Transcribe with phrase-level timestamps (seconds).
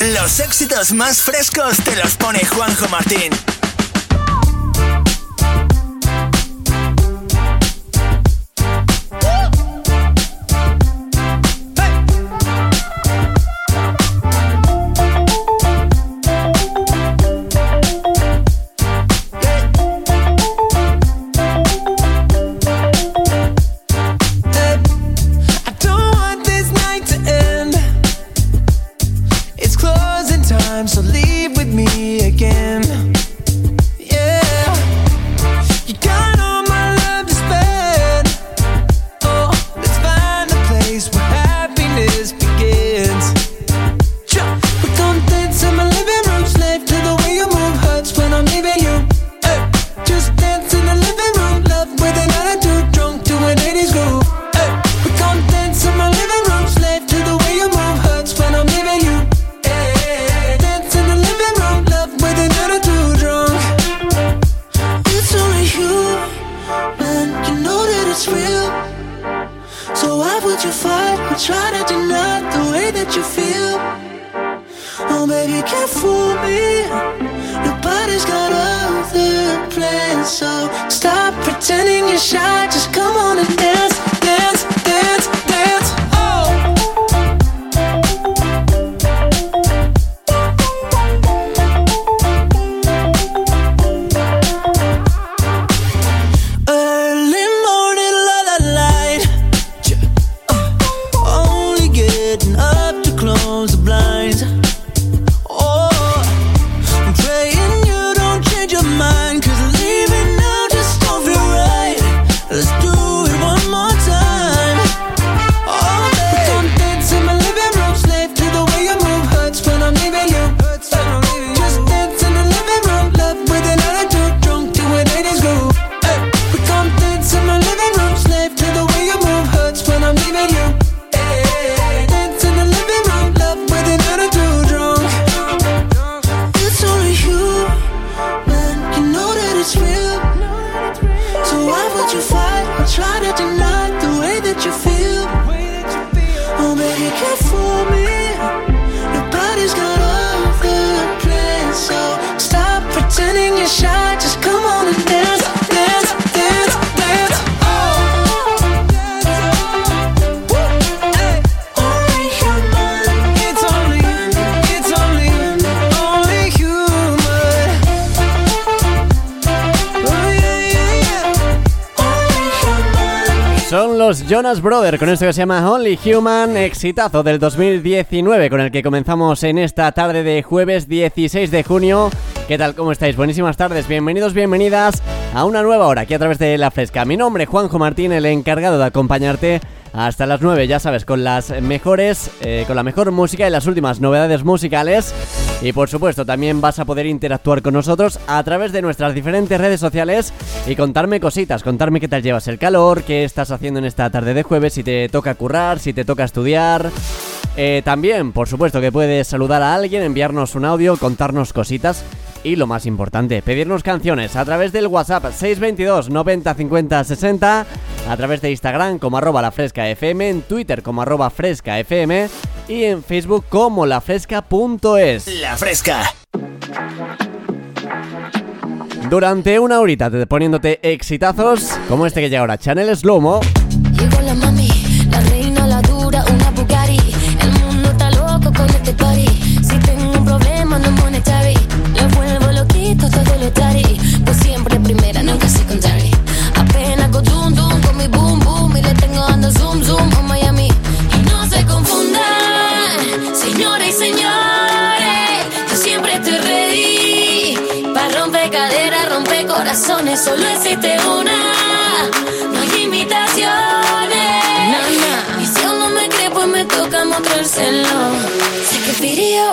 [0.00, 3.59] Los éxitos más frescos te los pone Juanjo Martín.
[173.70, 178.82] Jonas Brother con esto que se llama Only Human, exitazo del 2019 con el que
[178.82, 182.10] comenzamos en esta tarde de jueves 16 de junio.
[182.48, 182.74] ¿Qué tal?
[182.74, 183.14] ¿Cómo estáis?
[183.14, 185.00] Buenísimas tardes, bienvenidos, bienvenidas
[185.32, 187.04] a una nueva hora aquí a través de La Fresca.
[187.04, 189.60] Mi nombre es Juanjo Martín, el encargado de acompañarte
[189.92, 193.66] hasta las 9, ya sabes, con las mejores, eh, con la mejor música y las
[193.66, 195.14] últimas novedades musicales.
[195.62, 199.60] Y por supuesto, también vas a poder interactuar con nosotros a través de nuestras diferentes
[199.60, 200.32] redes sociales
[200.66, 204.34] y contarme cositas, contarme qué tal llevas el calor, qué estás haciendo en esta tarde
[204.34, 206.90] de jueves, si te toca currar, si te toca estudiar.
[207.56, 212.04] Eh, también, por supuesto, que puedes saludar a alguien, enviarnos un audio, contarnos cositas
[212.42, 217.66] y lo más importante, pedirnos canciones a través del WhatsApp 622 90 50 60,
[218.08, 222.28] a través de Instagram como arroba la fresca FM, en Twitter como arroba fresca FM
[222.68, 225.40] y en Facebook como lafresca.es.
[225.40, 226.14] La fresca.
[229.10, 233.40] Durante una horita te poniéndote exitazos como este que llega ahora, Chanel Slomo.
[233.92, 234.68] Llegó la mami,
[235.10, 236.98] la reina, la dura, una Bugatti.
[237.40, 239.29] El mundo está loco con este party.
[243.70, 244.00] Tari.
[244.24, 246.10] Pues siempre primera, nunca secondary.
[246.56, 248.76] Apenas con zoom, zoom, con mi boom, boom.
[248.76, 250.68] Y le tengo ando zoom, zoom, a Miami.
[251.14, 252.98] Y no se confundan,
[253.34, 255.46] señores y señores.
[255.70, 257.58] Yo siempre estoy ready.
[257.94, 260.20] Para romper caderas, romper corazones.
[260.22, 261.38] Solo existe una.
[262.52, 263.48] No hay imitaciones.
[265.42, 267.88] Y si aún no me cree, pues me toca mostrárselo.
[268.68, 269.52] Sé que video,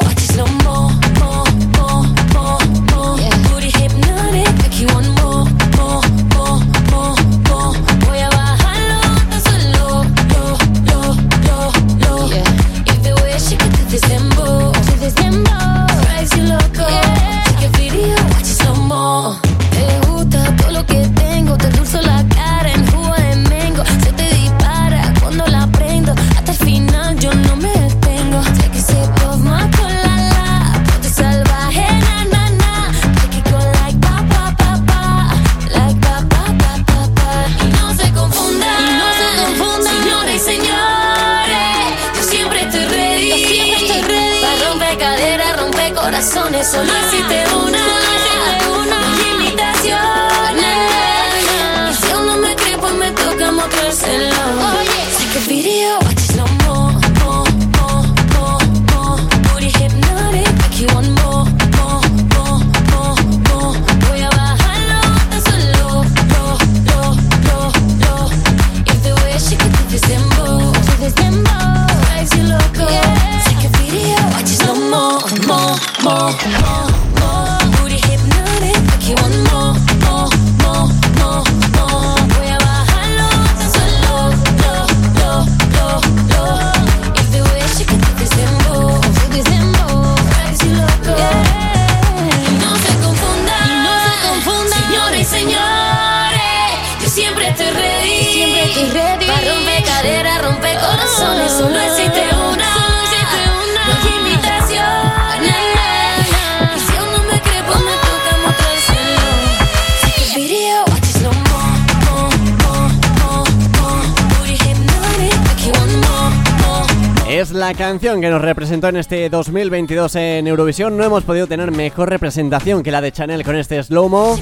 [117.78, 120.98] canción que nos representó en este 2022 en Eurovisión.
[120.98, 123.78] No hemos podido tener mejor representación que la de Chanel con este.
[123.78, 124.36] This dembow.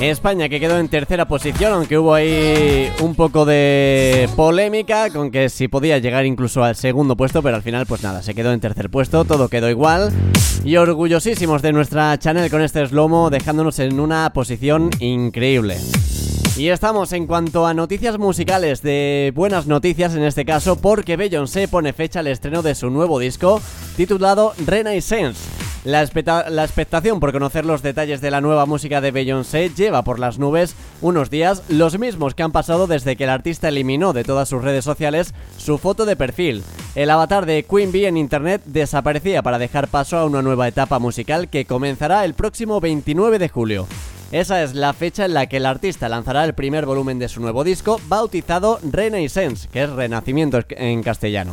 [0.00, 5.48] España que quedó en tercera posición, aunque hubo ahí un poco de polémica con que
[5.48, 8.60] si podía llegar incluso al segundo puesto, pero al final pues nada, se quedó en
[8.60, 10.12] tercer puesto, todo quedó igual.
[10.64, 15.78] Y orgullosísimos de nuestra Chanel con este slow-mo, dejándonos en una posición increíble.
[16.56, 21.66] Y estamos en cuanto a noticias musicales de buenas noticias en este caso porque Beyoncé
[21.66, 23.60] pone fecha al estreno de su nuevo disco
[23.96, 25.40] titulado Renaissance.
[25.82, 26.08] La,
[26.50, 30.38] la expectación por conocer los detalles de la nueva música de Beyoncé lleva por las
[30.38, 34.48] nubes unos días, los mismos que han pasado desde que el artista eliminó de todas
[34.48, 36.62] sus redes sociales su foto de perfil.
[36.94, 41.00] El avatar de Queen Bee en internet desaparecía para dejar paso a una nueva etapa
[41.00, 43.88] musical que comenzará el próximo 29 de julio.
[44.34, 47.40] Esa es la fecha en la que el artista lanzará el primer volumen de su
[47.40, 51.52] nuevo disco, bautizado Renaissance, que es Renacimiento en castellano.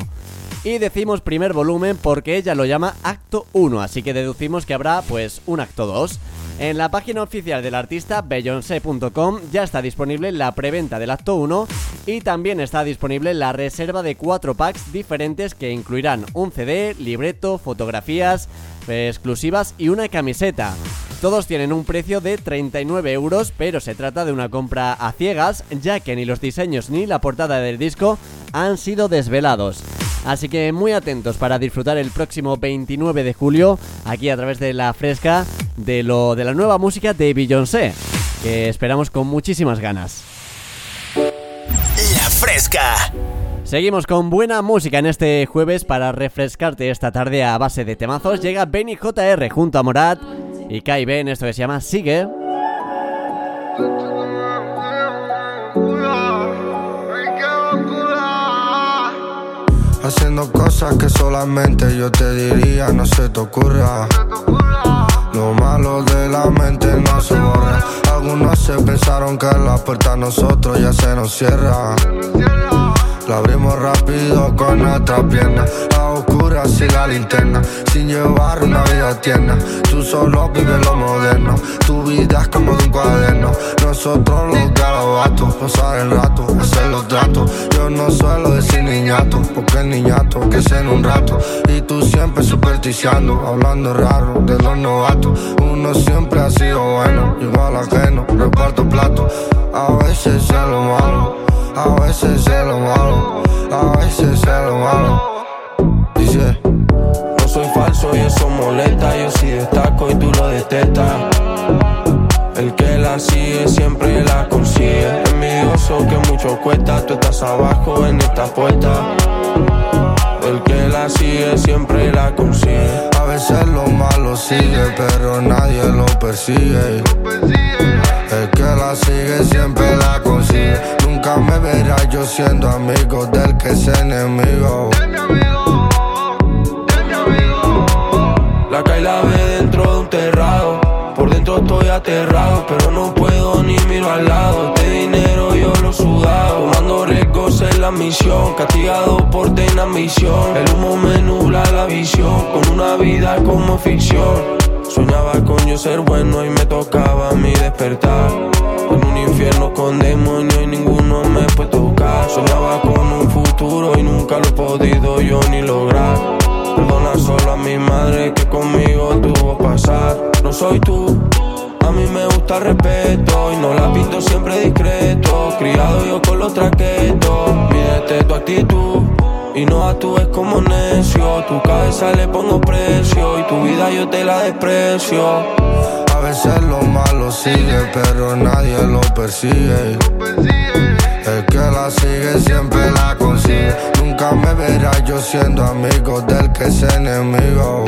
[0.64, 5.04] Y decimos primer volumen porque ella lo llama Acto 1, así que deducimos que habrá
[5.04, 6.20] pues un Acto 2.
[6.58, 11.68] En la página oficial del artista, beyoncé.com, ya está disponible la preventa del Acto 1
[12.08, 17.60] y también está disponible la reserva de 4 packs diferentes que incluirán un CD, libreto,
[17.60, 18.50] fotografías
[18.88, 20.76] exclusivas y una camiseta.
[21.22, 25.64] Todos tienen un precio de 39 euros, pero se trata de una compra a ciegas,
[25.82, 28.18] ya que ni los diseños ni la portada del disco
[28.54, 29.84] han sido desvelados.
[30.26, 34.74] Así que muy atentos para disfrutar el próximo 29 de julio, aquí a través de
[34.74, 35.46] la fresca,
[35.78, 37.94] de, lo, de la nueva música de Beyoncé,
[38.44, 40.24] que esperamos con muchísimas ganas.
[41.16, 43.14] La Fresca.
[43.64, 48.42] Seguimos con buena música en este jueves para refrescarte esta tarde a base de temazos.
[48.42, 50.20] Llega Benny JR junto a Morat
[50.70, 52.28] y Kai Ben, esto que se llama Sigue.
[60.04, 64.08] Haciendo cosas que solamente yo te diría, no se te ocurra.
[65.34, 67.82] Lo malo de la mente no se borra.
[68.12, 71.96] Algunos se pensaron que la puerta a nosotros ya se nos cierra.
[73.32, 75.64] La abrimos rápido con nuestra pierna.
[75.98, 77.62] A oscuras y la linterna.
[77.90, 79.58] Sin llevar una vida tierna.
[79.90, 81.56] Tú solo vives lo moderno.
[81.88, 83.52] Tu vida es como de un cuaderno.
[83.86, 85.56] Nosotros los garabatos.
[85.56, 87.50] Pasar el rato, hacer los tratos.
[87.74, 89.42] Yo no suelo decir niñato.
[89.56, 91.40] Porque el niñato que es en un rato.
[91.70, 93.48] Y tú siempre supersticiando.
[93.48, 95.40] Hablando raro de los novatos.
[95.62, 97.38] Uno siempre ha sido bueno.
[97.40, 98.26] Igual ajeno.
[98.28, 99.30] Reparto plato.
[99.74, 101.52] A veces es lo malo.
[101.76, 105.46] A veces es lo malo, a veces es lo malo.
[106.16, 111.14] Dice, No soy falso y eso molesta, yo sí destaco y tú lo detestas.
[112.58, 115.24] El que la sigue siempre la consigue.
[115.32, 119.16] Envidioso que mucho cuesta, tú estás abajo en esta puerta.
[120.46, 123.10] El que la sigue siempre la consigue.
[123.22, 127.04] A veces lo malo sigue, pero nadie lo persigue.
[128.32, 130.80] El que la sigue siempre la consigue.
[131.06, 134.90] Nunca me verás yo siendo amigo del que es enemigo.
[138.72, 140.82] La cae la ve dentro de un terrado.
[141.16, 144.74] Por dentro estoy aterrado, pero no puedo ni miro al lado.
[144.74, 146.72] Este dinero yo lo sudado.
[146.72, 148.56] Tomando riesgos en la misión.
[148.56, 150.58] Castigado por tener ambición.
[150.58, 152.46] El humo me la visión.
[152.54, 154.60] Con una vida como ficción.
[154.90, 158.32] Soñaba con yo ser bueno y me tocaba a mí despertar.
[158.90, 162.30] En un infierno con demonios y ninguno me puede tocar.
[162.30, 166.18] Soñaba con un futuro y nunca lo he podido yo ni lograr.
[166.76, 170.32] Perdona solo a mi madre que conmigo tuvo pasar.
[170.44, 171.22] No soy tú,
[171.92, 175.54] a mí me gusta respeto y no la pinto siempre discreto.
[175.60, 179.02] Criado yo con los traquetos, mídete tu actitud.
[179.54, 184.24] Y no actúes como necio, tu cabeza le pongo precio y tu vida yo te
[184.24, 185.22] la desprecio.
[186.16, 189.98] A veces lo malo sigue, pero nadie lo persigue.
[191.26, 193.76] El que la sigue siempre la consigue.
[194.02, 197.86] Nunca me verás yo siendo amigo del que es enemigo.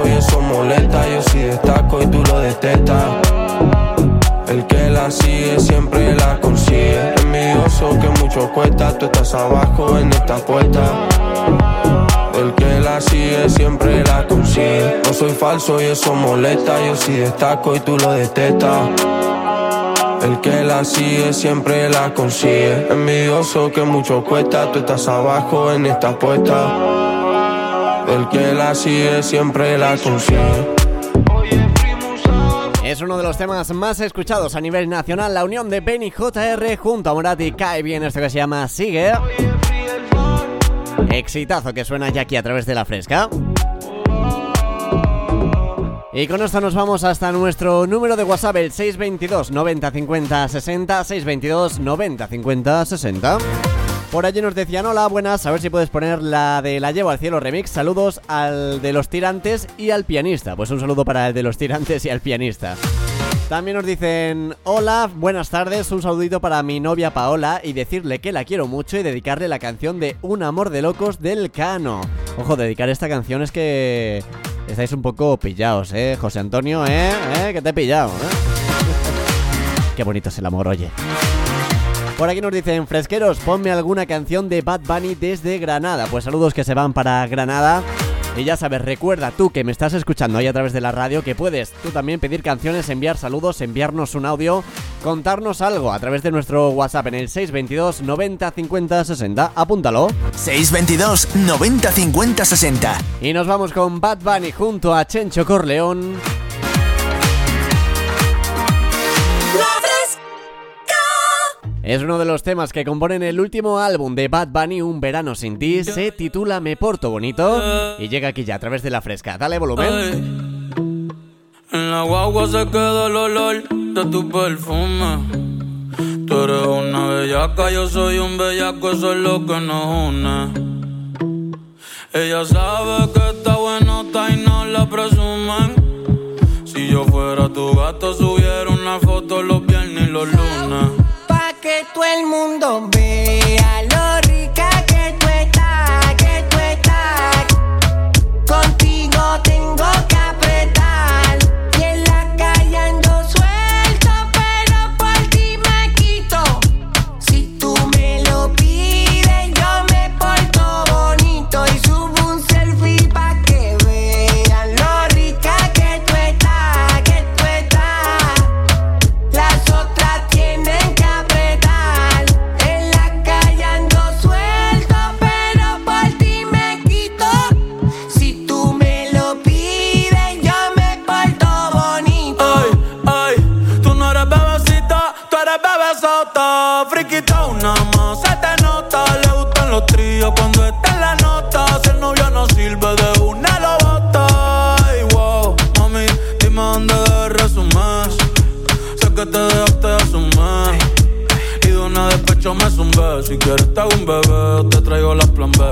[0.00, 1.08] Falso y eso molesta.
[1.08, 3.04] Yo sí destaco y tú lo detestas.
[4.48, 7.14] El que la sigue siempre la consigue.
[7.22, 8.96] Envidioso que mucho cuesta.
[8.98, 10.80] Tú estás abajo en esta puerta.
[12.34, 15.00] El que la sigue siempre la consigue.
[15.04, 16.84] No soy falso y eso molesta.
[16.86, 18.88] Yo sí destaco y tú lo detestas.
[20.22, 22.88] El que la sigue siempre la consigue.
[22.90, 24.70] Envidioso que mucho cuesta.
[24.72, 27.19] Tú estás abajo en esta puesta.
[28.10, 30.40] El que la sigue siempre la consigue.
[32.84, 35.32] Es uno de los temas más escuchados a nivel nacional.
[35.32, 39.12] La unión de Benny JR junto a Morati cae bien esto que se llama Sigue.
[41.12, 43.28] Exitazo que suena ya aquí a través de la fresca.
[46.12, 51.04] Y con esto nos vamos hasta nuestro número de WhatsApp, el 622 90 50 60.
[51.04, 53.38] 622 90 50 60.
[54.10, 57.10] Por allí nos decían, hola, buenas, a ver si puedes poner la de La Llevo
[57.10, 57.70] al Cielo remix.
[57.70, 60.56] Saludos al de los tirantes y al pianista.
[60.56, 62.76] Pues un saludo para el de los tirantes y al pianista.
[63.48, 68.32] También nos dicen, hola, buenas tardes, un saludito para mi novia Paola y decirle que
[68.32, 72.00] la quiero mucho y dedicarle la canción de Un amor de locos del Cano.
[72.36, 74.24] Ojo, dedicar esta canción es que
[74.66, 76.18] estáis un poco pillados, ¿eh?
[76.20, 77.12] José Antonio, ¿eh?
[77.36, 77.52] ¿Eh?
[77.52, 79.94] Que te he pillado, ¿eh?
[79.96, 80.90] Qué bonito es el amor, oye.
[82.20, 86.06] Por aquí nos dicen, fresqueros, ponme alguna canción de Bad Bunny desde Granada.
[86.10, 87.82] Pues saludos que se van para Granada.
[88.36, 91.24] Y ya sabes, recuerda tú que me estás escuchando ahí a través de la radio
[91.24, 94.62] que puedes tú también pedir canciones, enviar saludos, enviarnos un audio,
[95.02, 99.52] contarnos algo a través de nuestro WhatsApp en el 622 90 50 60.
[99.54, 100.08] Apúntalo.
[100.36, 102.98] 622 90 50 60.
[103.22, 106.18] Y nos vamos con Bad Bunny junto a Chencho Corleón.
[111.90, 115.34] Es uno de los temas que componen el último álbum de Bad Bunny, Un Verano
[115.34, 115.82] Sin Ti.
[115.82, 117.60] Se titula Me Porto Bonito
[117.98, 119.36] y llega aquí ya a través de la fresca.
[119.36, 121.08] Dale volumen.
[121.72, 125.18] En la guagua se queda el olor de tu perfume.
[126.28, 130.52] Tú eres una bellaca, yo soy un bellaco, eso es lo que nos une.
[132.12, 135.74] Ella sabe que está bueno y no la presumen.
[136.66, 140.99] Si yo fuera tu gato, subiera una foto los viernes y los lunes
[142.12, 143.39] el mundo vea
[203.30, 205.64] Si quieres te hago un bebé, te traigo las plan B.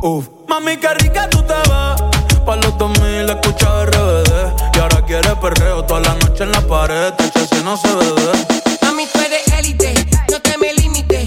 [0.00, 2.40] Uf, mami, qué rica tú te ves.
[2.46, 4.30] Pa' los 2000 escucha RBD.
[4.74, 7.12] Y ahora quieres perreo toda la noche en la pared.
[7.12, 8.32] Te si no se ve.
[8.80, 9.92] Mami, tú eres élite,
[10.30, 11.19] no te me limites.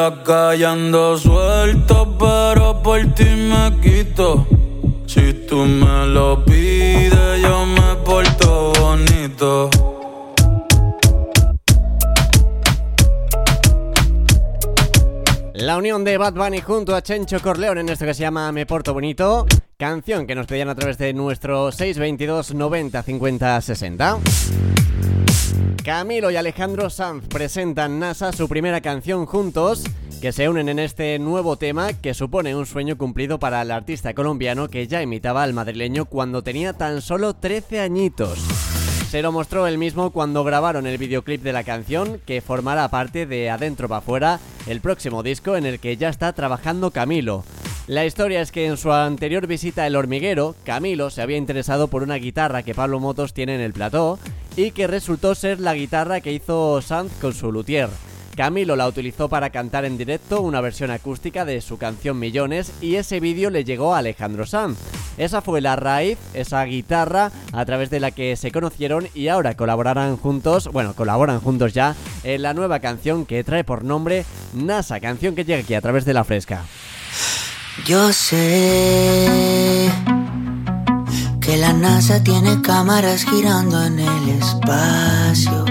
[0.00, 4.46] La suelto, pero por ti me quito.
[5.06, 9.68] Si tú me lo pides, yo me porto bonito.
[15.54, 18.64] La unión de Bad Bunny junto a Chencho Corleone en esto que se llama Me
[18.64, 24.18] Porto Bonito, canción que nos pedían a través de nuestro 622 90 50 60.
[25.84, 29.82] Camilo y Alejandro Sanz presentan NASA su primera canción juntos,
[30.20, 34.12] que se unen en este nuevo tema que supone un sueño cumplido para el artista
[34.12, 38.38] colombiano que ya imitaba al madrileño cuando tenía tan solo 13 añitos.
[39.10, 43.24] Se lo mostró él mismo cuando grabaron el videoclip de la canción, que formará parte
[43.24, 47.42] de Adentro para Afuera, el próximo disco en el que ya está trabajando Camilo.
[47.86, 52.02] La historia es que en su anterior visita al hormiguero, Camilo se había interesado por
[52.02, 54.18] una guitarra que Pablo Motos tiene en el plató
[54.60, 57.88] y que resultó ser la guitarra que hizo Sanz con su luthier.
[58.36, 62.96] Camilo la utilizó para cantar en directo una versión acústica de su canción Millones y
[62.96, 64.78] ese vídeo le llegó a Alejandro Sanz.
[65.16, 69.56] Esa fue la raíz, esa guitarra a través de la que se conocieron y ahora
[69.56, 75.00] colaborarán juntos, bueno, colaboran juntos ya en la nueva canción que trae por nombre NASA,
[75.00, 76.64] canción que llega aquí a través de la fresca.
[77.86, 79.90] Yo sé
[81.50, 85.64] que la NASA tiene cámaras girando en el espacio,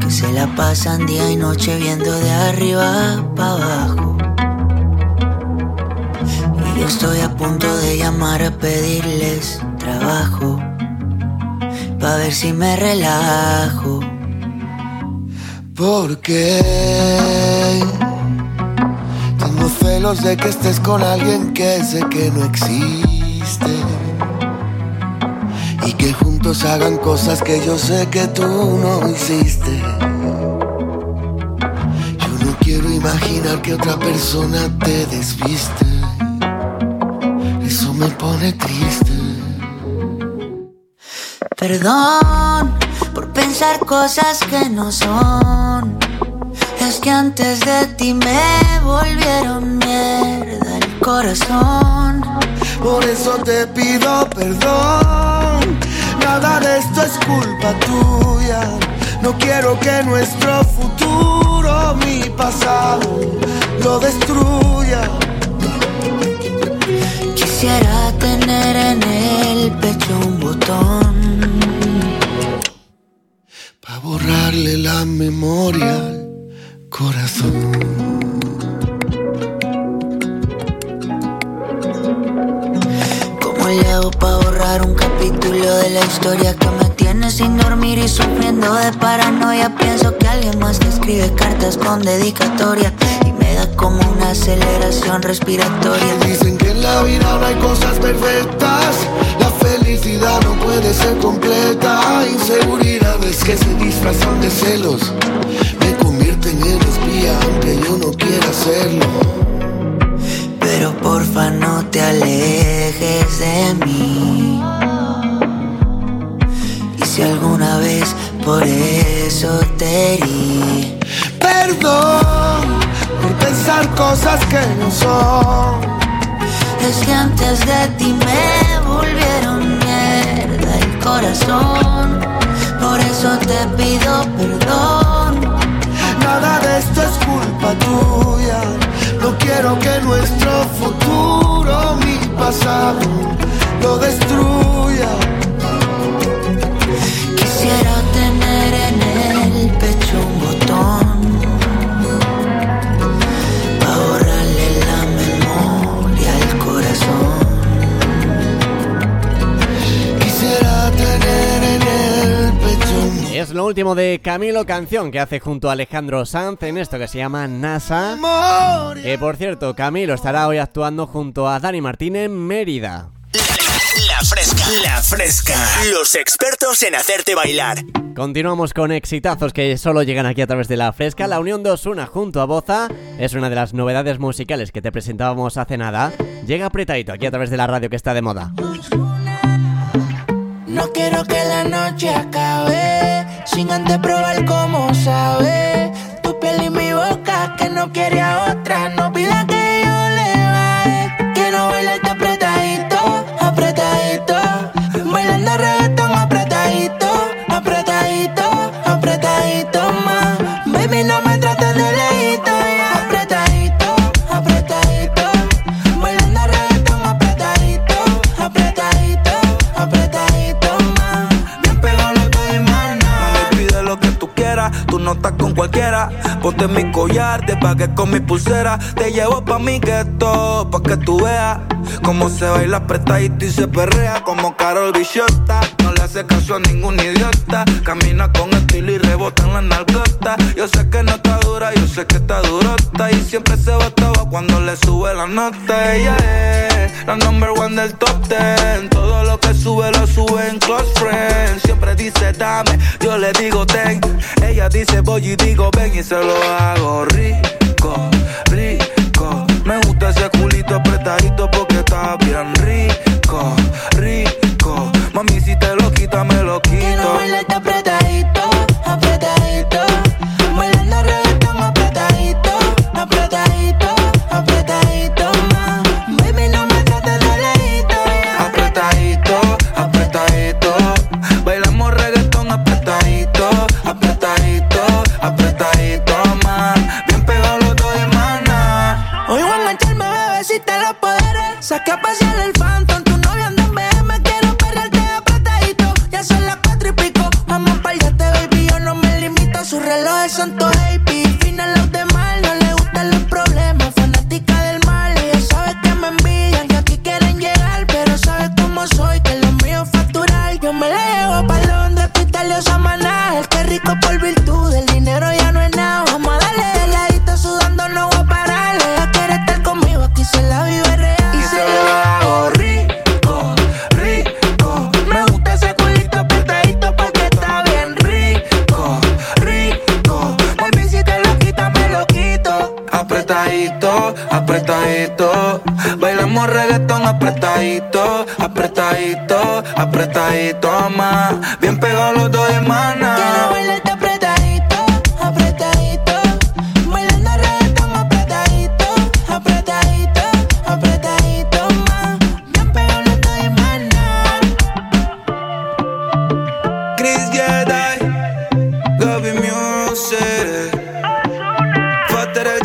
[0.00, 4.16] que se la pasan día y noche viendo de arriba para abajo.
[6.64, 10.58] Y yo estoy a punto de llamar a pedirles trabajo,
[12.00, 14.00] para ver si me relajo.
[15.74, 16.62] Porque
[19.38, 23.13] tengo celos de que estés con alguien que sé que no existe.
[25.86, 29.82] Y que juntos hagan cosas que yo sé que tú no hiciste.
[32.18, 35.84] Yo no quiero imaginar que otra persona te desviste.
[37.66, 39.12] Eso me pone triste.
[41.56, 42.74] Perdón
[43.14, 45.98] por pensar cosas que no son.
[46.80, 52.03] Es que antes de ti me volvieron mierda el corazón.
[52.84, 55.78] Por eso te pido perdón.
[56.22, 58.60] Nada de esto es culpa tuya.
[59.22, 63.08] No quiero que nuestro futuro, mi pasado,
[63.82, 65.00] lo destruya.
[67.34, 71.14] Quisiera tener en el pecho un botón.
[73.80, 76.28] Pa' borrarle la memoria al
[76.90, 77.94] corazón.
[83.74, 87.98] ¿Cómo le hago para borrar un capítulo de la historia que me tiene sin dormir
[87.98, 89.74] y sufriendo de paranoia?
[89.74, 92.92] Pienso que alguien más te escribe cartas con dedicatoria
[93.26, 96.14] y me da como una aceleración respiratoria.
[96.24, 98.94] Dicen que en la vida no hay cosas perfectas.
[99.40, 102.24] La felicidad no puede ser completa.
[102.30, 105.12] Inseguridades que se disfrazan de celos
[105.80, 106.34] me convierten
[113.38, 114.62] de mí.
[117.00, 120.98] Y si alguna vez por eso te herí,
[121.38, 122.64] Perdón
[123.20, 125.80] por pensar cosas que no son.
[126.88, 132.20] es que antes de ti me volvieron mierda el corazón.
[132.80, 135.32] Por eso te pido perdón.
[136.20, 138.60] Nada de esto es culpa tuya.
[139.22, 141.43] No quiero que nuestro futuro,
[142.36, 143.00] pasado,
[143.82, 145.08] lo destruya.
[147.36, 147.93] Quisiera
[163.44, 167.06] Es lo último de Camilo, canción que hace junto a Alejandro Sanz en esto que
[167.06, 168.16] se llama NASA.
[169.02, 173.10] Que por cierto, Camilo estará hoy actuando junto a Dani Martín en Mérida.
[174.08, 174.64] La fresca.
[174.82, 175.54] La fresca.
[175.92, 177.84] Los expertos en hacerte bailar.
[178.16, 181.26] Continuamos con exitazos que solo llegan aquí a través de la fresca.
[181.26, 184.90] La unión de Osuna junto a Boza es una de las novedades musicales que te
[184.90, 186.14] presentábamos hace nada.
[186.46, 188.54] Llega apretadito aquí a través de la radio que está de moda.
[190.66, 193.03] No quiero que la noche acabe
[193.54, 198.88] sin antes probar cómo sabe tu piel y mi boca que no quiere a otra.
[198.88, 199.12] No
[226.44, 228.78] Ponte mi collar, te pagué con mi pulsera.
[228.96, 231.58] Te llevo pa' mi gueto, pa' que tú veas
[232.04, 235.62] cómo se baila apretadito y se perrea como Carol Bichota.
[236.04, 237.64] Hace caso a ningún idiota.
[237.82, 240.36] Camina con estilo y rebota en la nalgota.
[240.54, 243.10] Yo sé que no está dura, yo sé que está durota.
[243.10, 245.96] Y siempre se botaba cuando le sube la nota.
[245.96, 248.90] Ella es la number one del top ten.
[248.90, 251.62] Todo lo que sube lo sube en close friends.
[251.62, 253.98] Siempre dice dame, yo le digo ten.
[254.46, 258.10] Ella dice voy y digo ven y se lo hago rico,
[258.50, 259.46] rico.
[259.64, 263.56] Me gusta ese culito apretadito porque está bien rico,
[263.96, 264.43] rico.
[266.14, 266.76] Quita, me lo quito.
[266.78, 267.54] Quiero bailarte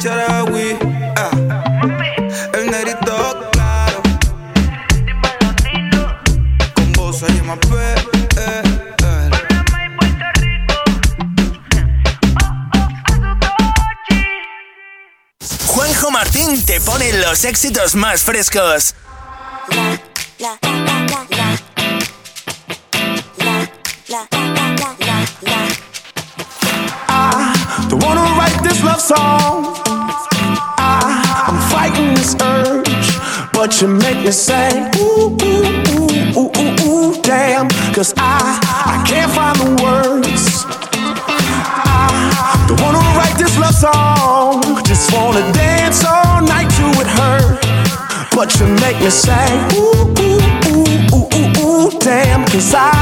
[0.01, 1.29] Ah,
[2.53, 4.01] el negrito claro,
[6.73, 7.67] con vos se llama P,
[8.37, 8.63] eh,
[9.03, 9.29] eh.
[15.67, 18.95] Juanjo Martín te pone los éxitos más frescos.
[27.89, 29.58] Don't wanna write this love song.
[33.59, 37.67] But you make me say, ooh, ooh, ooh, ooh, ooh, ooh, damn.
[37.93, 40.63] Cause I, I can't find the words.
[41.75, 47.59] I don't wanna write this love song, just wanna dance all night to it hurt.
[48.33, 50.39] But you make me say, ooh, ooh,
[50.71, 52.45] ooh, ooh, ooh, ooh, damn.
[52.45, 52.95] Cause I,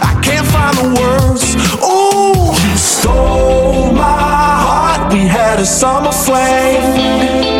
[0.00, 1.44] I can't find the words.
[1.84, 4.16] Ooh, you stole my
[4.64, 5.12] heart.
[5.12, 7.59] We had a summer flame.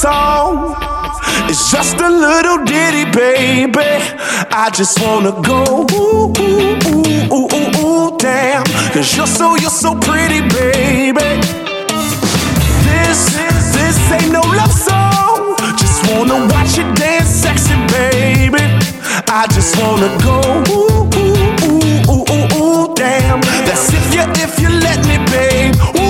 [0.00, 0.74] Song.
[1.50, 3.92] It's just a little ditty, baby.
[4.50, 5.60] I just wanna go
[5.92, 8.64] ooh, ooh, ooh, ooh, ooh, ooh, damn.
[8.94, 11.28] Cause you're so, you're so pretty, baby.
[12.88, 15.56] This, is this ain't no love song.
[15.76, 18.64] Just wanna watch you dance sexy, baby.
[19.28, 20.40] I just wanna go
[20.72, 21.36] ooh, ooh,
[21.68, 23.42] ooh, ooh, ooh, ooh, damn.
[23.68, 25.74] That's if you, if you let me, babe.
[26.00, 26.09] Ooh,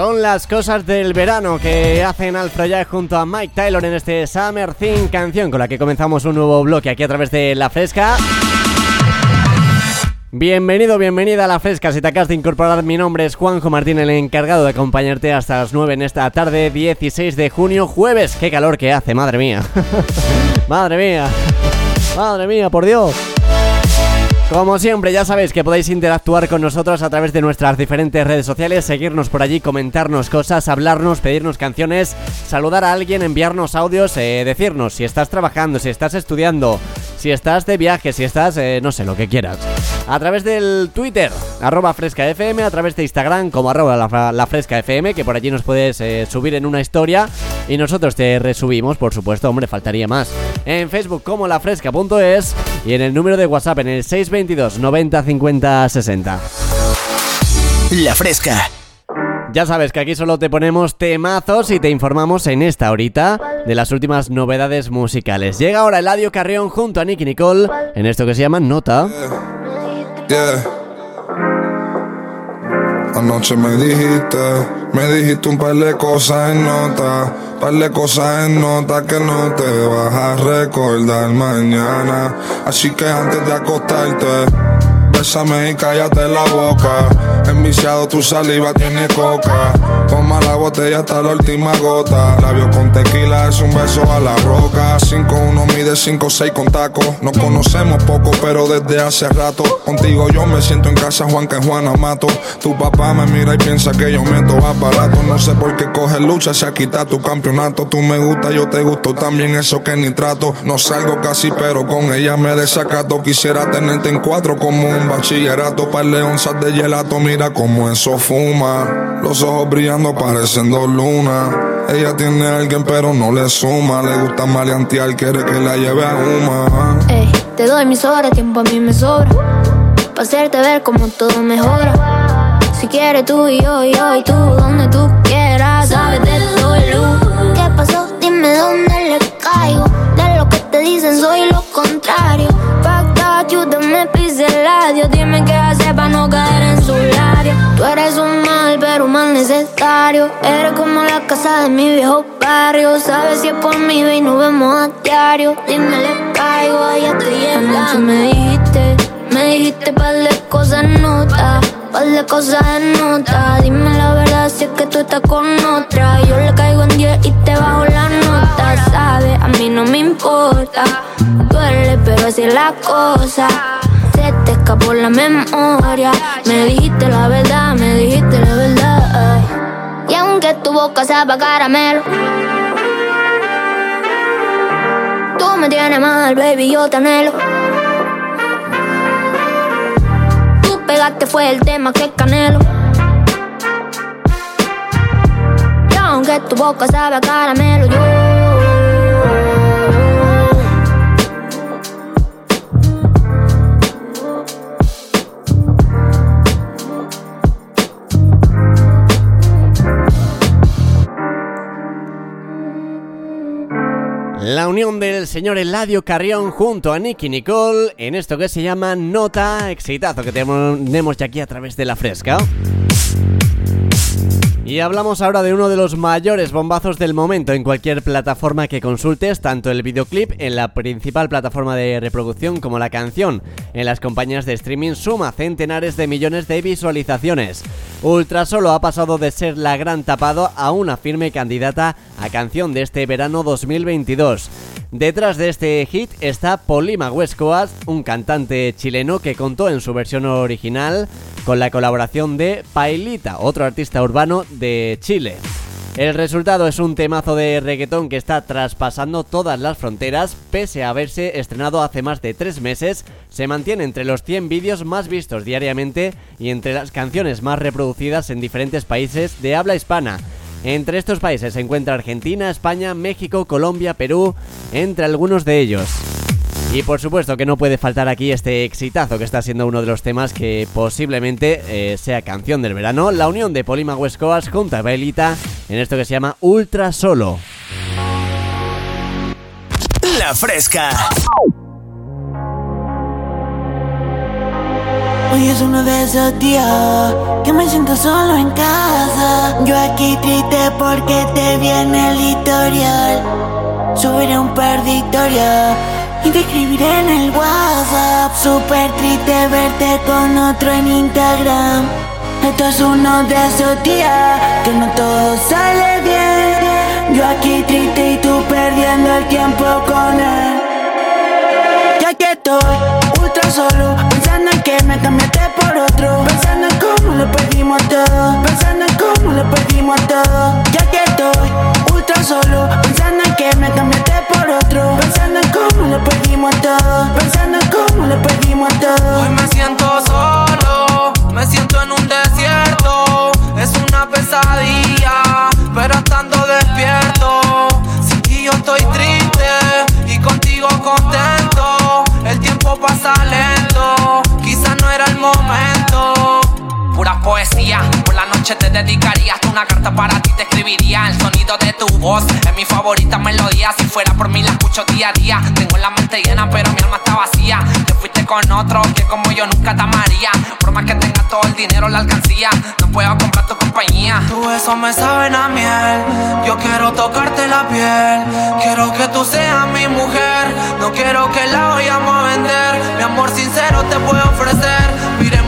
[0.00, 4.72] Son las cosas del verano que hacen Jack junto a Mike Taylor en este Summer
[4.72, 8.16] Thing canción con la que comenzamos un nuevo bloque aquí a través de La Fresca.
[10.32, 13.98] Bienvenido, bienvenida a La Fresca, si te acabas de incorporar mi nombre es Juanjo Martín,
[13.98, 18.50] el encargado de acompañarte hasta las 9 en esta tarde 16 de junio, jueves, qué
[18.50, 19.62] calor que hace, madre mía,
[20.66, 21.28] madre mía,
[22.16, 23.14] madre mía, por Dios.
[24.50, 28.44] Como siempre, ya sabéis que podéis interactuar con nosotros a través de nuestras diferentes redes
[28.44, 32.16] sociales, seguirnos por allí, comentarnos cosas, hablarnos, pedirnos canciones,
[32.48, 36.80] saludar a alguien, enviarnos audios, eh, decirnos si estás trabajando, si estás estudiando,
[37.20, 39.58] si estás de viaje, si estás, eh, no sé, lo que quieras.
[40.08, 41.30] A través del Twitter,
[41.60, 45.62] arroba frescafm, a través de Instagram como arroba la, la frescafm, que por allí nos
[45.62, 47.28] puedes eh, subir en una historia
[47.68, 50.30] y nosotros te resubimos, por supuesto, hombre, faltaría más.
[50.64, 52.54] En Facebook como lafresca.es
[52.86, 56.40] y en el número de WhatsApp en el 622 90 50 60.
[57.90, 58.79] La Fresca.
[59.52, 63.74] Ya sabes que aquí solo te ponemos temazos y te informamos en esta horita de
[63.74, 65.58] las últimas novedades musicales.
[65.58, 69.08] Llega ahora Eladio Carrión junto a Nicky Nicole en esto que se llama Nota.
[73.16, 74.38] Anoche me dijiste,
[74.92, 79.52] me dijiste un par de cosas en nota, par de cosas en nota que no
[79.56, 82.36] te vas a recordar mañana.
[82.64, 84.46] Así que antes de acostarte,
[85.20, 87.08] bésame y cállate la boca.
[87.46, 89.72] Enviciado tu saliva tiene coca.
[90.08, 92.40] Toma la botella hasta la última gota.
[92.40, 94.96] Labio con tequila es un beso a la roca.
[94.96, 97.02] 5-1 mide 5-6 con taco.
[97.20, 99.62] Nos conocemos poco, pero desde hace rato.
[99.84, 102.28] Contigo yo me siento en casa, Juan que Juana mato.
[102.62, 105.22] Tu papá me mira y piensa que yo meto aparato.
[105.24, 107.86] No sé por qué coge lucha, se ha quitado tu campeonato.
[107.86, 110.54] Tú me gusta, yo te gusto también, eso que ni trato.
[110.64, 113.22] No salgo casi, pero con ella me desacato.
[113.22, 115.90] Quisiera tenerte en cuatro como un bachillerato.
[115.90, 119.18] Par de onzas de gelato, mira cómo eso fuma.
[119.22, 121.50] Los ojos brillando parecen dos lunas.
[121.88, 124.00] Ella tiene a alguien, pero no le suma.
[124.02, 126.98] Le gusta maleantear, quiere que la lleve a Uma.
[127.08, 129.28] Ey, te doy mis horas, tiempo a mí me sobra.
[130.14, 132.58] Pa' hacerte ver cómo todo mejora.
[132.78, 137.54] Si quieres tú y yo, y yo y tú, donde tú quieras, sabes de luz.
[137.54, 138.06] ¿Qué pasó?
[138.20, 139.84] Dime dónde le caigo.
[140.16, 142.48] De lo que te dicen soy lo contrario.
[142.82, 145.10] Fuck that, you me pise el.
[145.10, 147.52] Dime qué hacer para no caer en su labio.
[147.76, 150.30] Tú eres un mal, pero un mal necesario.
[150.42, 152.98] Eres como la casa de mi viejo barrio.
[152.98, 155.56] Sabes si es por mí, ve y nos vemos a diario.
[155.68, 157.78] Dime, le caigo, ya estoy llegando.
[157.78, 158.96] Anoche me dijiste,
[159.30, 161.60] me dijiste par de cosas en nota.
[161.92, 163.58] Par de cosas en nota.
[163.62, 166.20] Dime la verdad si es que tú estás con otra.
[166.22, 168.90] Yo le caigo en 10 y te bajo la nota.
[168.90, 170.84] Sabes, a mí no me importa.
[171.50, 173.48] Duele, pero así es la cosa.
[174.20, 176.12] Se te escapó la memoria.
[176.44, 179.40] Me dijiste la verdad, me dijiste la verdad.
[180.08, 182.02] Y aunque tu boca sepa caramelo,
[185.38, 187.32] tú me tienes mal, baby, yo te anhelo.
[190.62, 192.58] Tú pegaste fue el tema que canelo.
[195.90, 198.39] Y aunque tu boca sabe a caramelo, yo.
[214.52, 218.96] La unión del señor Eladio Carrión junto a Nicky Nicole en esto que se llama
[218.96, 222.36] Nota Exitazo que tenemos ya aquí a través de la fresca.
[224.70, 228.80] Y hablamos ahora de uno de los mayores bombazos del momento en cualquier plataforma que
[228.80, 233.42] consultes, tanto el videoclip en la principal plataforma de reproducción como la canción.
[233.74, 237.64] En las compañías de streaming suma centenares de millones de visualizaciones.
[238.04, 242.72] Ultra Solo ha pasado de ser la gran tapado a una firme candidata a canción
[242.72, 244.50] de este verano 2022.
[244.92, 249.94] Detrás de este hit está Polima West Coast, un cantante chileno que contó en su
[249.94, 251.08] versión original
[251.44, 255.36] con la colaboración de Pailita, otro artista urbano de Chile.
[255.96, 260.90] El resultado es un temazo de reggaetón que está traspasando todas las fronteras, pese a
[260.90, 265.44] haberse estrenado hace más de tres meses, se mantiene entre los 100 vídeos más vistos
[265.44, 270.18] diariamente y entre las canciones más reproducidas en diferentes países de habla hispana.
[270.62, 274.34] Entre estos países se encuentra Argentina, España, México, Colombia, Perú,
[274.72, 275.88] entre algunos de ellos.
[276.72, 279.88] Y por supuesto que no puede faltar aquí este exitazo que está siendo uno de
[279.88, 284.50] los temas que posiblemente eh, sea canción del verano, la unión de Polima West Coast
[284.50, 285.36] junto a Bailita
[285.68, 287.40] en esto que se llama Ultra Solo.
[290.16, 290.90] La fresca.
[295.32, 299.64] Hoy es uno de esos días que me siento solo en casa.
[299.64, 303.96] Yo aquí triste porque te viene el historial.
[303.96, 308.34] Subiré un par de historias y te escribiré en el WhatsApp.
[308.34, 311.84] Super triste verte con otro en Instagram.
[312.44, 317.16] Esto es uno de esos días que no todo sale bien.
[317.16, 320.60] Yo aquí triste y tú perdiendo el tiempo con él.
[322.00, 322.58] Ya que estoy
[323.20, 326.24] ultra solo, pensando en que me cambiaste por otro.
[326.24, 328.42] Pensando en cómo lo perdimos todo.
[328.42, 330.62] Pensando en cómo lo perdimos todo.
[330.72, 331.50] Ya que estoy
[331.92, 334.50] ultra solo, pensando en que me cambiaste por.
[335.00, 337.14] Pensando en cómo lo perdimos todo.
[337.14, 339.22] Pensando en cómo lo perdimos todo.
[339.22, 343.32] Hoy me siento solo, me siento en un desierto.
[343.56, 347.68] Es una pesadilla, pero estando despierto.
[348.08, 349.48] Sin ti yo estoy triste
[350.06, 352.04] y contigo contento.
[352.24, 355.79] El tiempo pasa lento, quizás no era el momento.
[356.94, 361.08] Pura poesía, por la noche te dedicaría hasta una carta para ti te escribiría.
[361.08, 363.72] El sonido de tu voz es mi favorita melodía.
[363.78, 365.40] Si fuera por mí la escucho día a día.
[365.54, 367.60] Tengo la mente llena, pero mi alma está vacía.
[367.86, 370.30] Te fuiste con otro que como yo nunca te amaría.
[370.58, 372.50] Por más que tengas todo el dinero, la alcancía,
[372.80, 374.22] no puedo comprar tu compañía.
[374.28, 376.44] Tu besos me saben a miel.
[376.44, 378.24] Yo quiero tocarte la piel.
[378.62, 380.54] Quiero que tú seas mi mujer.
[380.80, 382.96] No quiero que la vayamos a vender.
[382.96, 384.90] Mi amor sincero te puedo ofrecer.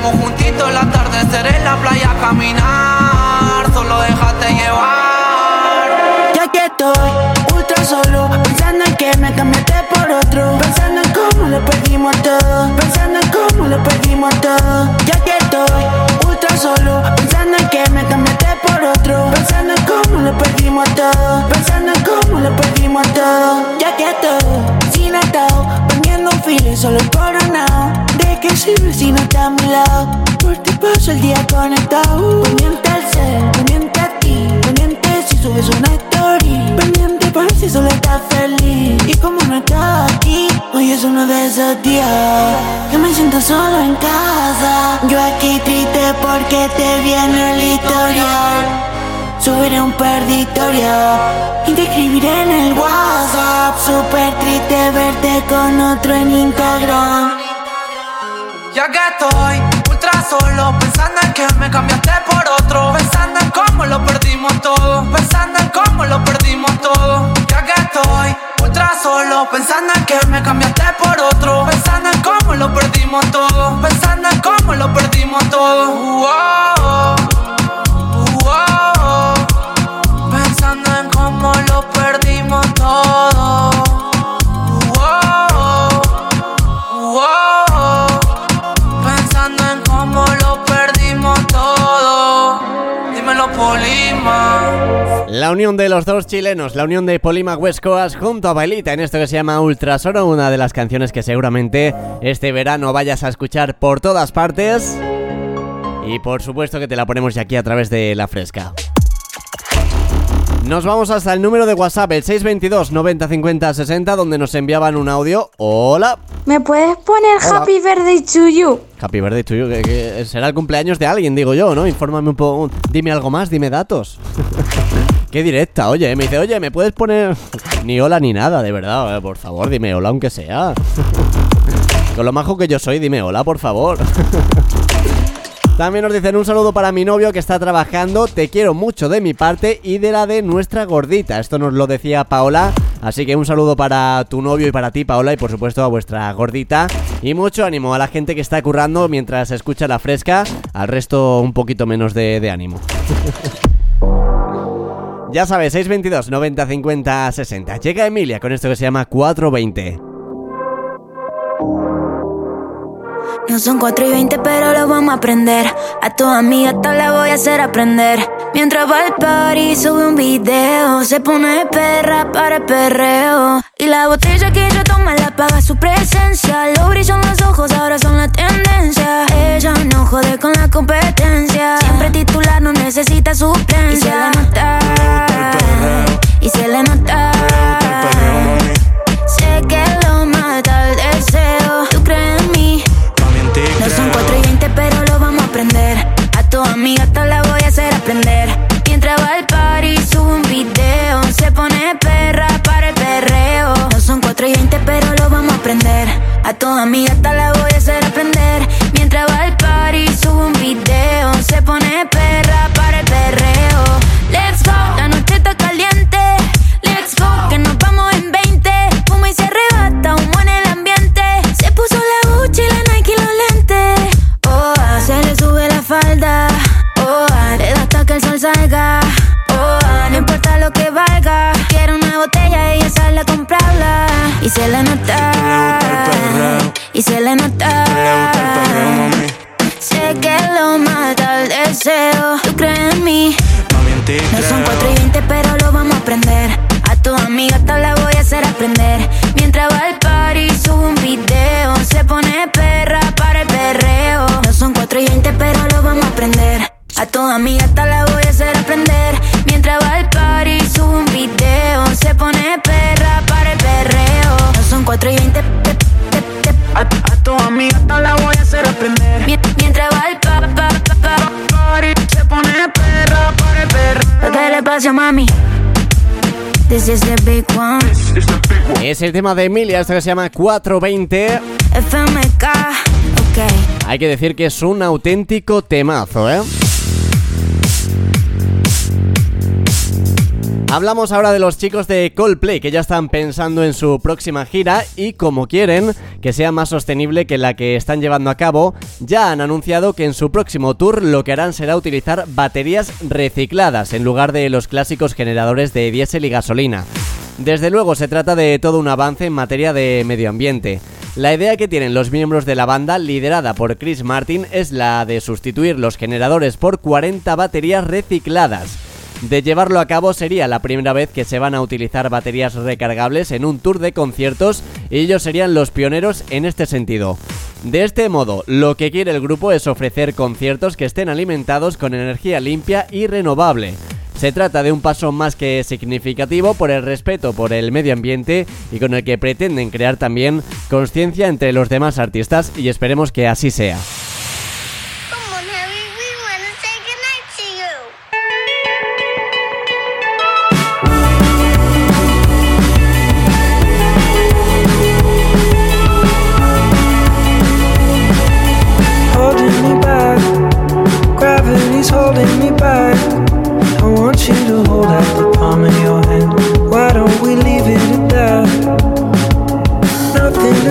[0.02, 3.72] Miremos juntitos el atardecer en la playa a caminar.
[3.72, 6.32] Solo déjate llevar.
[6.34, 7.10] Ya que estoy
[7.54, 10.58] ultra solo, pensando en que me cambiaste por otro.
[10.58, 12.76] Pensando en cómo lo perdimos todo.
[12.76, 14.90] Pensando en cómo lo perdimos todo.
[15.06, 15.84] Ya que estoy
[16.26, 19.30] ultra solo, pensando en que me cambiaste por otro.
[19.30, 21.46] Pensando en cómo lo perdimos todo.
[21.48, 23.78] Pensando en cómo lo perdimos todo.
[23.78, 28.01] Ya que estoy sin atado, poniendo un filo solo coronado.
[28.42, 30.08] ¿De qué sirve si no está a mi lado?
[30.40, 32.42] Por ti paso el día conectado.
[32.42, 34.48] Pendiente al ser, pendiente a ti.
[34.62, 36.58] Pendiente si subes una story.
[36.76, 39.00] Pendiente por si solo estás feliz.
[39.06, 42.56] Y como no estás aquí, hoy es uno de esos días
[42.90, 44.98] que me siento solo en casa.
[45.08, 48.64] Yo aquí triste porque te viene el historial.
[49.38, 49.94] Subiré un
[50.28, 51.20] historias
[51.68, 53.78] y te escribiré en el WhatsApp.
[53.78, 57.41] Super triste verte con otro en Instagram.
[58.74, 59.60] Ya que estoy
[59.90, 62.94] ultra solo, pensando en que me cambiaste por otro.
[62.94, 65.04] Pensando en cómo lo perdimos todo.
[65.12, 67.34] Pensando en cómo lo perdimos todo.
[67.48, 71.66] Ya que estoy ultra solo, pensando en que me cambiaste por otro.
[71.66, 73.78] Pensando en cómo lo perdimos todo.
[73.82, 76.61] Pensando en cómo lo perdimos todo.
[95.42, 98.92] La unión de los dos chilenos, la unión de Polima West Coast junto a Bailita
[98.92, 103.24] en esto que se llama Ultrasoro, una de las canciones que seguramente este verano vayas
[103.24, 104.96] a escuchar por todas partes.
[106.06, 108.72] Y por supuesto que te la ponemos ya aquí a través de la fresca.
[110.64, 114.94] Nos vamos hasta el número de WhatsApp, el 622 90 50 60, donde nos enviaban
[114.94, 115.50] un audio.
[115.56, 116.20] Hola.
[116.46, 117.56] ¿Me puedes poner Hola.
[117.56, 118.80] Happy Birthday to you?
[119.00, 121.88] Happy birthday to you, que, que será el cumpleaños de alguien, digo yo, ¿no?
[121.88, 124.20] Infórmame un poco, dime algo más, dime datos.
[125.32, 127.34] Qué directa, oye, me dice, oye, ¿me puedes poner...?
[127.86, 130.74] Ni hola ni nada, de verdad, eh, por favor, dime hola aunque sea.
[132.16, 133.96] Con lo majo que yo soy, dime hola, por favor.
[135.78, 138.28] También nos dicen un saludo para mi novio que está trabajando.
[138.28, 141.40] Te quiero mucho de mi parte y de la de nuestra gordita.
[141.40, 142.74] Esto nos lo decía Paola.
[143.00, 145.86] Así que un saludo para tu novio y para ti, Paola, y por supuesto a
[145.86, 146.88] vuestra gordita.
[147.22, 150.44] Y mucho ánimo a la gente que está currando mientras escucha la fresca.
[150.74, 152.78] Al resto, un poquito menos de, de ánimo.
[155.32, 157.76] Ya sabes, 622 90 50 60.
[157.78, 160.11] Llega Emilia con esto que se llama 420.
[163.48, 165.66] No son 4 y 20, pero lo vamos a aprender.
[166.00, 168.26] A tu amiga te la voy a hacer aprender.
[168.54, 171.04] Mientras va al party, sube un video.
[171.04, 173.62] Se pone perra para el perreo.
[173.76, 176.68] Y la botella que ella toma la paga su presencia.
[176.76, 179.26] Lo brillan los ojos, ahora son la tendencia.
[179.36, 181.78] Ella no jode con la competencia.
[181.78, 183.90] Siempre titular, no necesita suplencia.
[183.90, 184.78] Y se le nota.
[186.40, 187.32] Y se le nota.
[189.26, 191.86] Sé que lo mata el deseo.
[191.90, 192.84] Tú crees en mí.
[193.54, 195.98] No son 4 y 20, pero lo vamos a aprender.
[196.38, 198.48] A tu amiga te la voy a hacer aprender.
[198.86, 201.22] Mientras va al party, sube un video.
[201.24, 203.74] Se pone perra para el perreo.
[203.90, 206.08] No son 4 y 20, pero lo vamos a aprender.
[206.44, 208.66] A tu amiga te la voy a hacer aprender.
[208.94, 211.34] Mientras va al party, sube un video.
[211.42, 213.84] Se pone perra para el perreo.
[214.30, 215.54] Let's go, la noche está
[228.22, 229.00] sol salga.
[229.50, 229.78] Oh,
[230.10, 231.52] no importa lo que valga.
[231.68, 234.06] Quiere una botella y ella sale a comprarla.
[234.42, 236.58] Y se le nota.
[236.92, 237.84] Y se le nota.
[239.78, 242.38] Sé que lo mata el deseo.
[242.42, 243.36] ¿Tú crees en mí?
[244.32, 246.50] No son 4 y 20, pero lo vamos a aprender.
[246.90, 249.08] A tu amiga te la voy a hacer aprender.
[249.36, 251.76] Mientras va al party, sube un video.
[251.84, 254.26] Se pone perra para el perreo.
[254.44, 256.71] No son 4 y 20, pero lo vamos a aprender.
[257.02, 259.14] A tu amiga te la voy a hacer aprender.
[259.46, 261.84] Mientras va al party, sube un video.
[262.00, 264.36] Se pone perra para el perreo.
[264.54, 265.40] No son 4 y 20.
[266.74, 269.26] A, a tu amiga te la voy a hacer aprender.
[269.26, 274.32] Mien- mientras va al pa, pa, pa, pa, party, se pone perra para el perreo.
[274.32, 275.26] Dale espacio, mami.
[276.68, 277.80] This is the big one.
[278.80, 281.40] Es el tema de Emilia, esto que se llama 420.
[281.74, 283.86] FMK, ok.
[283.88, 286.40] Hay que decir que es un auténtico temazo, ¿eh?
[290.72, 294.84] Hablamos ahora de los chicos de Coldplay que ya están pensando en su próxima gira
[294.96, 295.92] y como quieren
[296.22, 300.06] que sea más sostenible que la que están llevando a cabo, ya han anunciado que
[300.06, 304.66] en su próximo tour lo que harán será utilizar baterías recicladas en lugar de los
[304.66, 306.86] clásicos generadores de diésel y gasolina.
[307.36, 310.80] Desde luego se trata de todo un avance en materia de medio ambiente.
[311.16, 315.04] La idea que tienen los miembros de la banda, liderada por Chris Martin, es la
[315.04, 318.91] de sustituir los generadores por 40 baterías recicladas.
[319.22, 323.30] De llevarlo a cabo sería la primera vez que se van a utilizar baterías recargables
[323.30, 327.16] en un tour de conciertos y ellos serían los pioneros en este sentido.
[327.62, 331.94] De este modo, lo que quiere el grupo es ofrecer conciertos que estén alimentados con
[331.94, 333.74] energía limpia y renovable.
[334.16, 338.46] Se trata de un paso más que significativo por el respeto por el medio ambiente
[338.72, 343.28] y con el que pretenden crear también conciencia entre los demás artistas y esperemos que
[343.28, 343.78] así sea.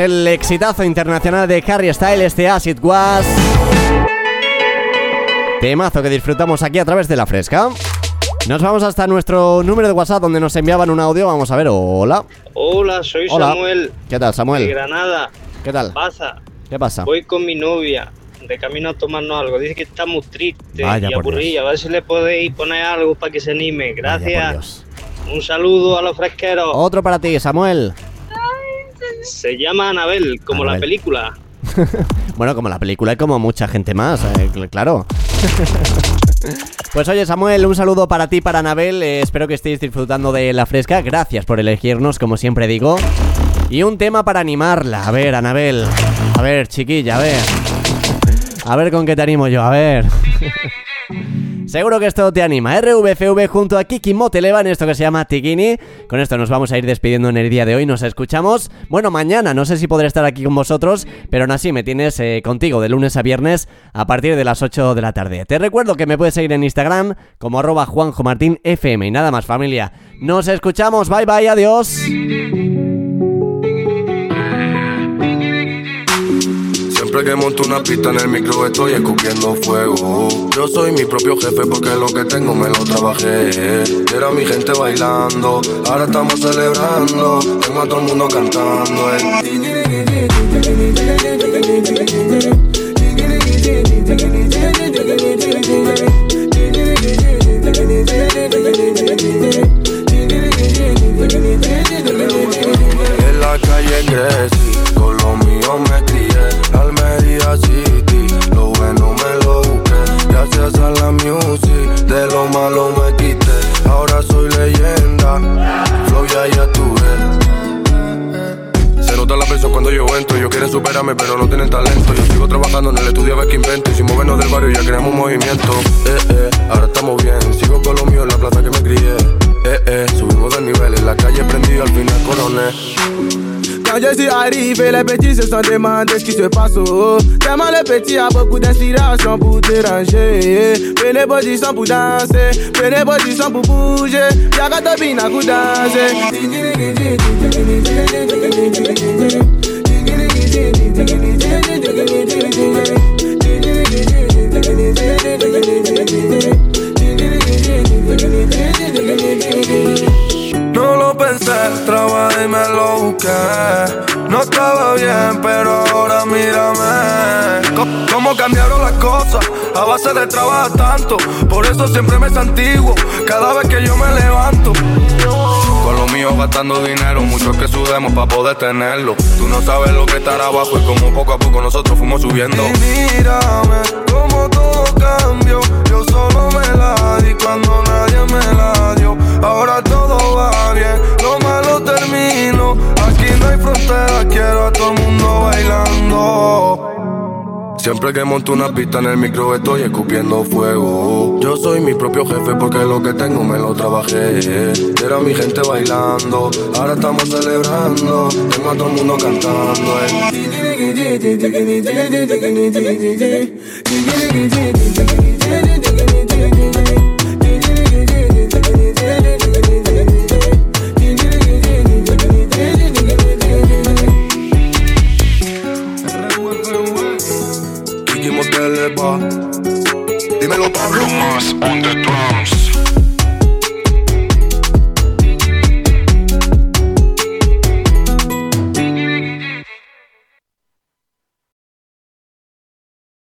[0.00, 3.26] el exitazo internacional de Harry Styles, este Acid Was.
[5.60, 7.68] Temazo que disfrutamos aquí a través de la fresca.
[8.48, 11.26] Nos vamos hasta nuestro número de WhatsApp donde nos enviaban un audio.
[11.26, 12.24] Vamos a ver, hola.
[12.54, 13.48] Hola, soy Hola.
[13.48, 14.68] Samuel ¿Qué tal, de Samuel?
[14.68, 15.30] Granada.
[15.62, 15.92] ¿Qué tal?
[15.92, 16.36] Pasa,
[16.70, 17.04] ¿Qué pasa?
[17.04, 19.58] voy con mi novia de camino a tomarnos algo.
[19.58, 21.60] Dice que está muy triste Vaya y aburrida.
[21.60, 23.92] A ver si le podéis poner algo para que se anime.
[23.92, 24.86] Gracias.
[25.30, 26.70] Un saludo a los fresqueros.
[26.72, 27.92] Otro para ti, Samuel.
[29.22, 31.32] Se llama Anabel, como la película.
[32.36, 35.04] Bueno, como la película y como mucha gente más, eh, cl- claro.
[36.94, 40.52] Pues oye Samuel, un saludo para ti, para Anabel, eh, espero que estéis disfrutando de
[40.54, 42.96] la fresca, gracias por elegirnos, como siempre digo.
[43.68, 45.84] Y un tema para animarla, a ver Anabel,
[46.36, 47.36] a ver chiquilla, a ver.
[48.64, 50.06] A ver con qué te animo yo, a ver.
[51.70, 52.80] Seguro que esto te anima.
[52.80, 55.76] RVCV junto a Kiki Moteleva en esto que se llama Tikini.
[56.08, 57.86] Con esto nos vamos a ir despidiendo en el día de hoy.
[57.86, 59.54] Nos escuchamos, bueno, mañana.
[59.54, 62.80] No sé si podré estar aquí con vosotros, pero aún así me tienes eh, contigo
[62.80, 65.44] de lunes a viernes a partir de las 8 de la tarde.
[65.44, 69.06] Te recuerdo que me puedes seguir en Instagram como arroba Juanjo Martín FM.
[69.06, 69.92] Y nada más, familia.
[70.20, 71.08] Nos escuchamos.
[71.08, 72.00] Bye bye, adiós.
[77.10, 80.28] Siempre que monto una pista en el micro estoy escupiendo fuego.
[80.54, 83.50] Yo soy mi propio jefe porque lo que tengo me lo trabajé.
[84.16, 87.40] Era mi gente bailando, ahora estamos celebrando.
[87.66, 89.16] Tengo a todo el mundo cantando.
[89.16, 90.30] eh.
[103.28, 104.59] En la calle crecí,
[111.38, 113.88] de lo malo me quité.
[113.88, 115.38] Ahora soy leyenda,
[116.08, 117.00] flow ya ya tuve.
[119.00, 120.36] Se nota la presión cuando yo entro.
[120.36, 122.12] Ellos quieren superarme, pero no tienen talento.
[122.14, 123.92] Yo sigo trabajando en el estudio a ver qué invento.
[123.92, 125.72] Y sin movernos del barrio ya creamos un movimiento.
[126.06, 127.38] Eh, eh, ahora estamos bien.
[127.54, 129.16] Sigo con lo mío en la plaza que me crié.
[129.66, 130.94] Eh, eh, subimos de nivel.
[130.94, 133.39] En la calle prendido, al final coroné.
[133.90, 136.76] Quand je suis arrivé, les petits se sont demandé ce qui se passe.
[136.76, 137.18] Oh.
[137.40, 140.74] Tellement le petit a beaucoup d'inspiration pour déranger.
[140.94, 144.28] Prenez sang pour danser, prenez sang pour bouger.
[144.56, 146.14] Y'a qu'à bina pour danser.
[163.22, 167.76] No estaba bien, pero ahora mírame.
[168.10, 169.44] Cómo cambiaron las cosas
[169.76, 171.18] a base de trabajar tanto.
[171.48, 172.94] Por eso siempre me santiguo
[173.26, 174.72] cada vez que yo me levanto.
[175.84, 179.16] Con lo mío gastando dinero, muchos que sudemos para poder tenerlo.
[179.36, 182.56] Tú no sabes lo que estar abajo y como poco a poco nosotros fuimos subiendo.
[182.56, 185.60] Y mírame, como todo cambió.
[185.90, 189.18] Yo solo me la di cuando nadie me la dio.
[189.42, 192.76] Ahora todo va bien, lo malo termino.
[193.60, 196.86] Aquí no hay frontera, quiero a todo el mundo bailando.
[197.78, 201.38] Siempre que monto una pista en el micro estoy escupiendo fuego.
[201.40, 204.38] Yo soy mi propio jefe porque lo que tengo me lo trabajé.
[205.02, 208.28] Era mi gente bailando, ahora estamos celebrando.
[208.28, 209.98] Tengo a todo el mundo cantando.
[210.04, 210.10] eh.